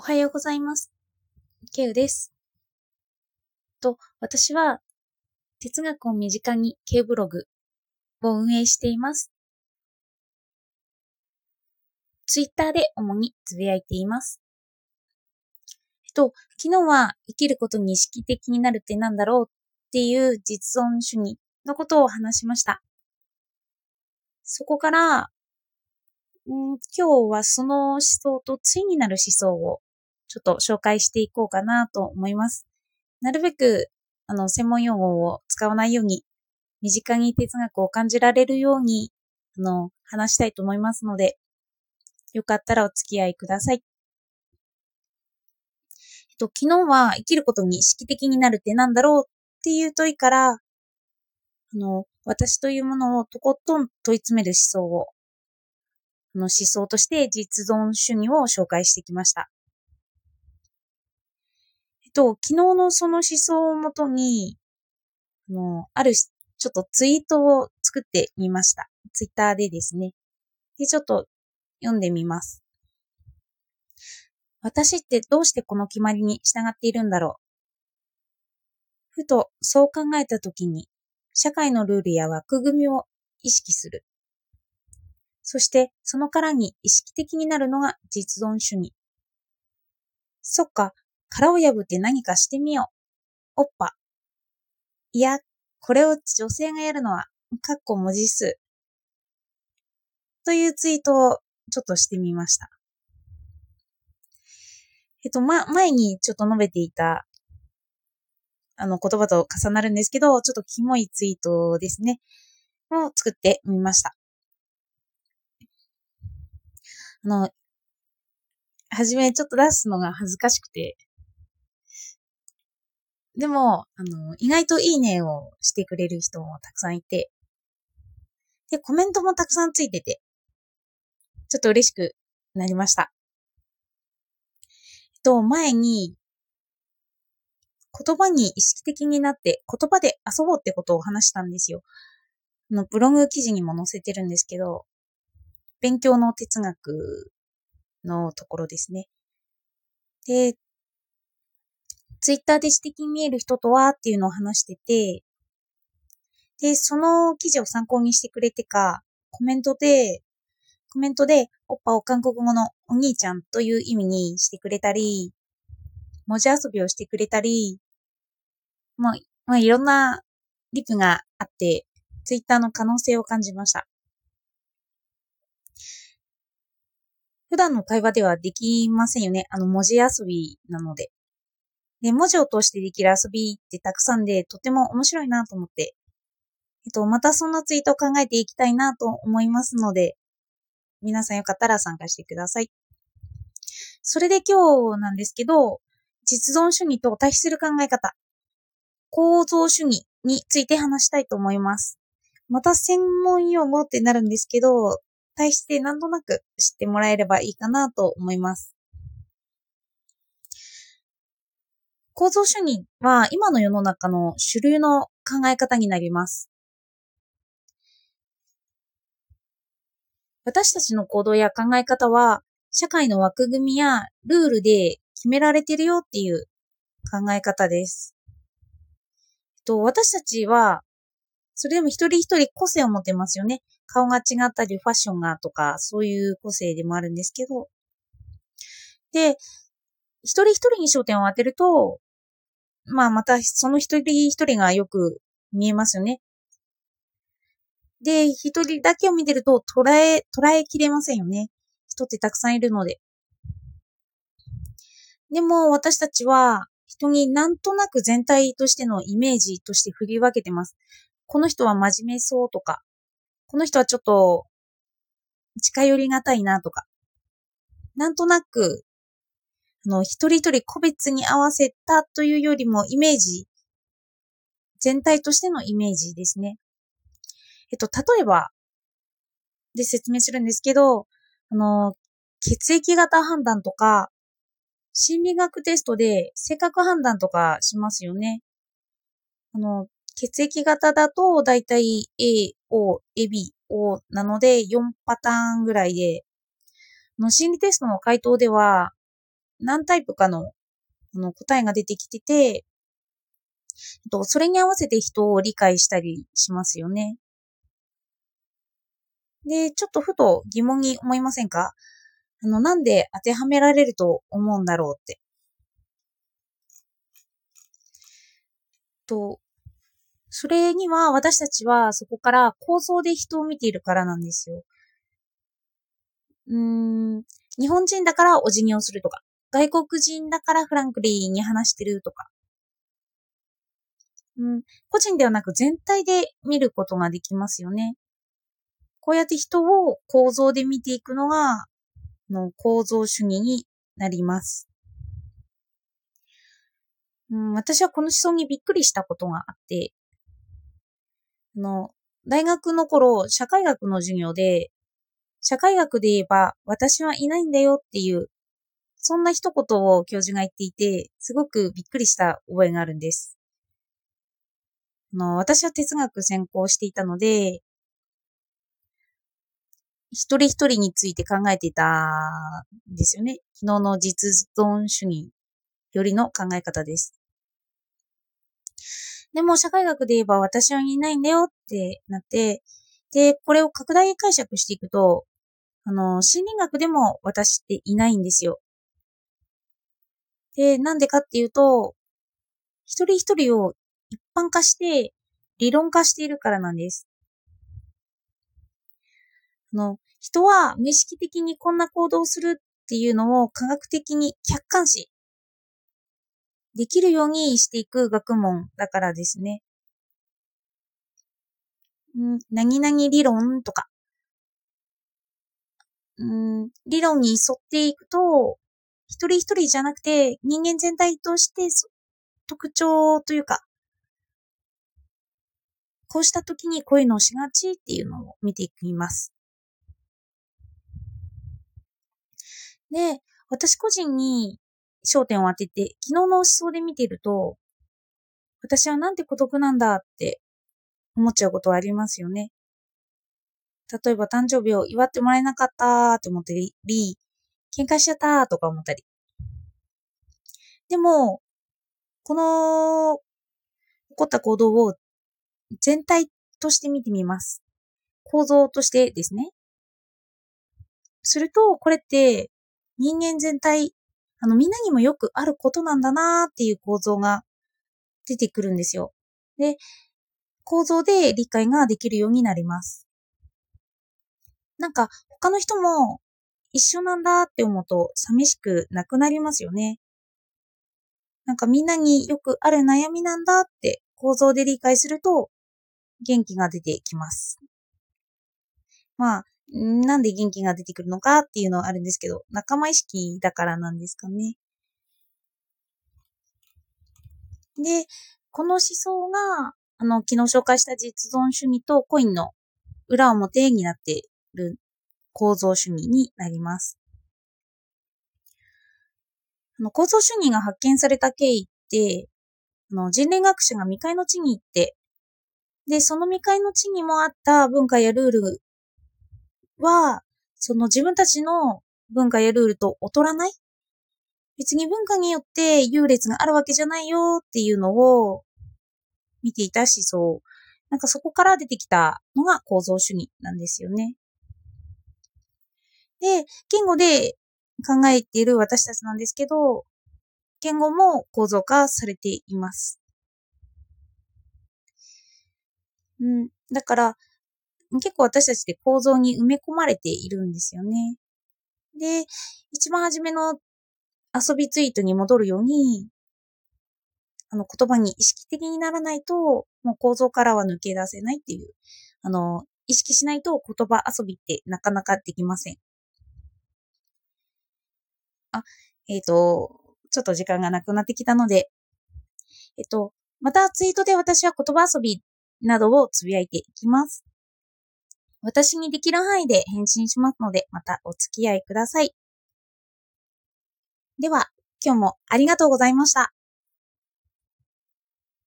[0.00, 0.90] おはようございます。
[1.74, 2.32] ケウです。
[3.82, 4.80] と、私は
[5.60, 7.44] 哲学を身近にケウブログ
[8.22, 9.30] を運営しています。
[12.26, 14.40] ツイッターで主につぶやいています。
[15.68, 21.36] えっと、昨日は生きることに意識的になるってなんだろうっていう実存主義
[21.66, 22.80] のことを話しました。
[24.44, 25.28] そこから、ん、
[26.46, 29.82] 今日はその思想と対になる思想を
[30.30, 32.64] ちょっと紹介していこうかなと思います。
[33.20, 33.90] なるべく、
[34.28, 36.22] あの、専門用語を使わないように、
[36.82, 39.10] 身近に哲学を感じられるように、
[39.58, 41.36] あの、話したいと思いますので、
[42.32, 43.82] よかったらお付き合いください。
[46.30, 50.58] えっと、昨日は生きることに意識的になるってなんだろうっていう問いから、あ
[51.74, 55.08] の、私というものをとことん問い詰める思想を、
[56.36, 59.50] あの思想として実存主義を紹介してきました。
[62.10, 64.58] っと、昨日のその思想をもとに、
[65.48, 68.90] あの、あるちょっとツイートを作ってみました。
[69.12, 70.12] ツイッターでですね。
[70.78, 71.26] で、ちょっと
[71.82, 72.62] 読んでみます。
[74.60, 77.38] 私ってどうしてこの決まりに従っているんだろ
[79.18, 79.22] う？
[79.22, 80.88] ふとそう考えたときに、
[81.32, 83.06] 社会のルールや枠組みを
[83.42, 84.04] 意識する。
[85.42, 88.92] そして、その殻に意識的になるのが実存主義。
[90.42, 90.94] そっか、
[91.30, 92.90] 殻を破って何かしてみよ
[93.56, 93.62] う。
[93.62, 93.94] おっぱ。
[95.12, 95.38] いや、
[95.80, 97.24] これを女性がやるのは、
[97.62, 98.58] かっこ文字数。
[100.44, 101.38] というツイートを
[101.70, 102.68] ちょっとしてみました。
[105.24, 107.26] えっと、ま、前にちょっと述べていた、
[108.76, 112.20] あの言葉と重なるんですけど、ちょっとキモいツイートですね。
[112.90, 114.16] を作ってみました。
[117.24, 117.50] あの、
[118.88, 120.96] はじめちょっと出すのが恥ずかしくて、
[123.40, 127.30] でも、あの、意外といいねをしてくれる人もたくさんいて、
[128.70, 130.20] で、コメントもたくさんついてて、
[131.48, 132.14] ちょっと嬉しく
[132.54, 133.10] なりました。
[134.62, 136.14] えっと、前に、
[138.06, 141.82] 言葉に意識的になって言葉で遊ぼうってことを話したんですよ。
[142.70, 144.84] あの、ブログ記事にも載せてるんですけど、
[145.80, 147.32] 勉強の哲学
[148.04, 149.08] のところですね。
[150.26, 150.56] で、
[152.20, 155.22] ツイッターで指摘に見える人とはっていうのを話してて、
[156.60, 160.22] で、その記事を参考にしてくれてか、コメントで、
[160.92, 165.32] コメントで、おっぱを韓国語のお兄ちゃんという意味にしてくれたり、
[166.26, 167.78] 文字遊びをしてくれたり、
[168.96, 169.14] まあ、
[169.46, 170.20] まあ、いろんな
[170.72, 171.86] リプがあって、
[172.24, 173.86] ツイッターの可能性を感じました。
[177.48, 179.46] 普段の会話ではできませんよね。
[179.50, 181.10] あの、文字遊びなので。
[182.02, 185.94] で、文字を通してできる遊びってたくさんで、とても面白いなと思って。
[186.86, 190.16] えっと、またそのツイートを考えていきたいなと思いますので、
[191.02, 192.70] 皆さんよかったら参加してください。
[194.02, 195.80] それで今日なんですけど、
[196.24, 198.14] 実存主義と対比する考え方、
[199.10, 201.98] 構造主義について話したいと思います。
[202.48, 204.98] また専門用語ってなるんですけど、
[205.34, 208.74] 対してなんとなく知ってもらえればいいかなと思います。
[212.20, 216.50] 構造主義は今の世の中の主流の考え方になります。
[220.44, 222.42] 私たちの行動や考え方は
[222.72, 226.44] 社会の枠組みやルールで決められてるよっていう
[227.10, 228.14] 考え方です。
[229.64, 230.82] と私たちは
[231.54, 233.62] それでも一人一人個性を持ってますよね。
[233.86, 237.68] 顔が違ったり、ファッションがとか、そういう個性でもあるんですけど。
[239.10, 239.38] で、
[240.22, 241.98] 一人一人に焦点を当てると、
[242.86, 245.20] まあまたその一人一人がよく
[245.52, 246.20] 見えますよね。
[248.02, 251.48] で、一人だけを見てると捉え、捉えきれませんよね。
[251.88, 253.00] 人ってたくさんいるので。
[255.30, 260.76] でも私たちは人になんとなく全体としてのイメージとして振り分けてます。
[261.26, 262.82] この人は真面目そうとか、
[263.46, 264.46] この人はちょっと
[265.62, 266.86] 近寄りがたいなとか、
[267.96, 268.82] なんとなく、
[269.86, 273.46] あの、一人一人個別に合わせたというよりもイメージ、
[274.78, 276.56] 全体としてのイメージですね。
[277.72, 278.48] えっと、例えば、
[279.74, 281.06] で説明するんですけど、
[281.50, 281.94] あの、
[282.40, 284.10] 血液型判断とか、
[284.92, 288.42] 心理学テストで性格判断とかしますよね。
[289.54, 289.86] あの、
[290.16, 296.24] 血液型だとだいたい A、O、AB、O なので4パターンぐらいで、
[297.18, 298.92] の心理テストの回答では、
[299.60, 300.52] 何タイプかの
[301.14, 302.64] あの答えが出てきてて、
[304.10, 307.16] とそれに合わせて人を理解したりしますよね。
[309.46, 311.72] で、ちょっとふと疑問に思いませんか？
[312.42, 315.18] あの、なんで当てはめられると思うんだろうって。
[319.06, 319.40] と、
[320.30, 324.62] それには私たちはそこから構造で人を見ているからなんですよ。
[326.48, 327.22] うーん、
[327.58, 332.28] 日本人だからお辞儀をするとか、外国人だからフランクリーに話してるとか、
[334.38, 337.94] うん、個人ではなく全体で見ることができますよね。
[339.00, 341.66] こうやって人を構造で見ていくのが、
[342.30, 343.66] の構造主義に
[343.96, 344.68] なります。
[347.30, 349.92] うん、私はこの思想にびっくりしたことがあって、
[351.56, 351.90] あの、
[352.26, 354.70] 大学の頃、社会学の授業で、
[355.40, 358.28] 社会学で言えば、私はいないんだよっていう、
[359.00, 363.38] そんな一言を教授が言っていて、すごくびっくりした覚えがあるんです。
[365.14, 367.60] あの、私は哲学専攻していたので、
[370.12, 372.08] 一人一人について考えていた
[372.90, 373.38] んですよね。
[373.54, 375.30] 昨日の実存主義
[375.92, 377.14] よりの考え方です。
[379.32, 382.62] でも社会学で言えば私はいないんだよってなって、
[383.12, 385.24] で、これを拡大解釈していくと、
[385.84, 388.60] あの、心理学でも私っていないんですよ。
[390.60, 391.94] で、なんでかっていうと、
[392.84, 393.72] 一人一人を
[394.10, 395.14] 一般化して
[395.56, 397.08] 理論化しているからなんです。
[399.72, 405.08] あの、人は無意識的にこんな行動をするっていうのを科学的に客観視
[406.74, 409.62] できるようにしていく学問だからですね。
[412.16, 413.88] ん何々理論とか、
[416.22, 418.59] ん理論に沿っていくと、
[419.10, 421.66] 一人一人じゃなくて人間全体として
[422.46, 423.58] 特徴というか、
[426.06, 429.32] こうした時にこういうのをしがちっていうのを見ていきます。
[432.92, 433.18] で、
[433.48, 434.58] 私個人に
[435.04, 437.56] 焦点を当てて、昨日の思想で見ていると、
[438.62, 440.40] 私はなんて孤独なんだって
[441.16, 442.50] 思っちゃうことはありますよね。
[444.04, 446.74] 例えば誕生日を祝ってもらえなかったって思ったり、
[447.76, 449.04] 喧嘩しちゃったとか思ったり。
[450.88, 451.40] でも、
[452.24, 453.18] この
[454.10, 454.94] 起こった行動を
[455.80, 456.28] 全体
[456.60, 457.62] として見てみます。
[458.24, 459.50] 構造としてですね。
[461.22, 462.50] すると、これって
[462.98, 463.94] 人間全体、
[464.40, 467.42] あのみんなにもよくあることなんだなーっていう構造が
[468.26, 469.12] 出てくるんですよ。
[469.58, 469.76] で、
[470.64, 473.06] 構造で理解ができるようになります。
[474.78, 476.20] なんか他の人も
[476.72, 479.98] 一緒なんだって思うと寂しくなくなりますよね。
[481.46, 485.50] なんかみんなによくある悩みなんだって構造で理解すると
[486.24, 487.58] 元気が出てきます。
[489.16, 494.56] まあ、なんで元気が出てくるのかっていうのはあるんですけど、仲間意識だからなんですかね。
[497.76, 498.06] で、
[498.50, 502.50] この思想が、あの、昨日紹介した実存主義とコインの
[503.08, 504.22] 裏表になってい
[504.54, 504.78] る
[505.32, 506.98] 構造主義になります。
[509.78, 512.28] あの構造主義が発見された経緯って、
[512.92, 514.96] あの人類学者が未開の地に行って、
[515.88, 518.62] で、その未開の地にもあった文化やルール
[519.78, 520.22] は、
[520.56, 523.52] その自分たちの文化やルールと劣らない
[524.60, 528.42] 別に文化によって優劣があるわけじゃないよっていうのを
[529.42, 530.42] 見ていた思想。
[530.90, 534.16] なんかそこから出てきたのが構造主義なんですよね。
[536.20, 537.36] で、言語で
[537.86, 539.84] 考えている私たちなんですけど、
[540.60, 543.00] 言語も構造化されています。
[546.20, 546.48] うん。
[546.72, 547.16] だから、
[548.02, 551.16] 結構私たちで構造に埋め込まれているんですよね。
[551.98, 552.24] で、
[552.72, 553.54] 一番初めの
[554.34, 556.06] 遊びツイートに戻るように、
[557.50, 559.34] あの言葉に意識的にならないと、
[559.82, 561.70] もう構造からは抜け出せないっていう、
[562.22, 565.76] あの、意識しないと言葉遊びってなかなかできません。
[568.52, 568.62] あ、
[569.08, 569.80] えっ、ー、と、
[570.10, 571.70] ちょっと時間がなくなってきたので、
[572.76, 575.22] えっ、と、またツイートで私は言葉遊び
[575.62, 577.24] などをつぶやいていきます。
[578.42, 582.14] 私にできる範囲で返信しますので、またお付き合いください。
[584.18, 584.48] では、
[584.84, 586.32] 今日もありがとうございました。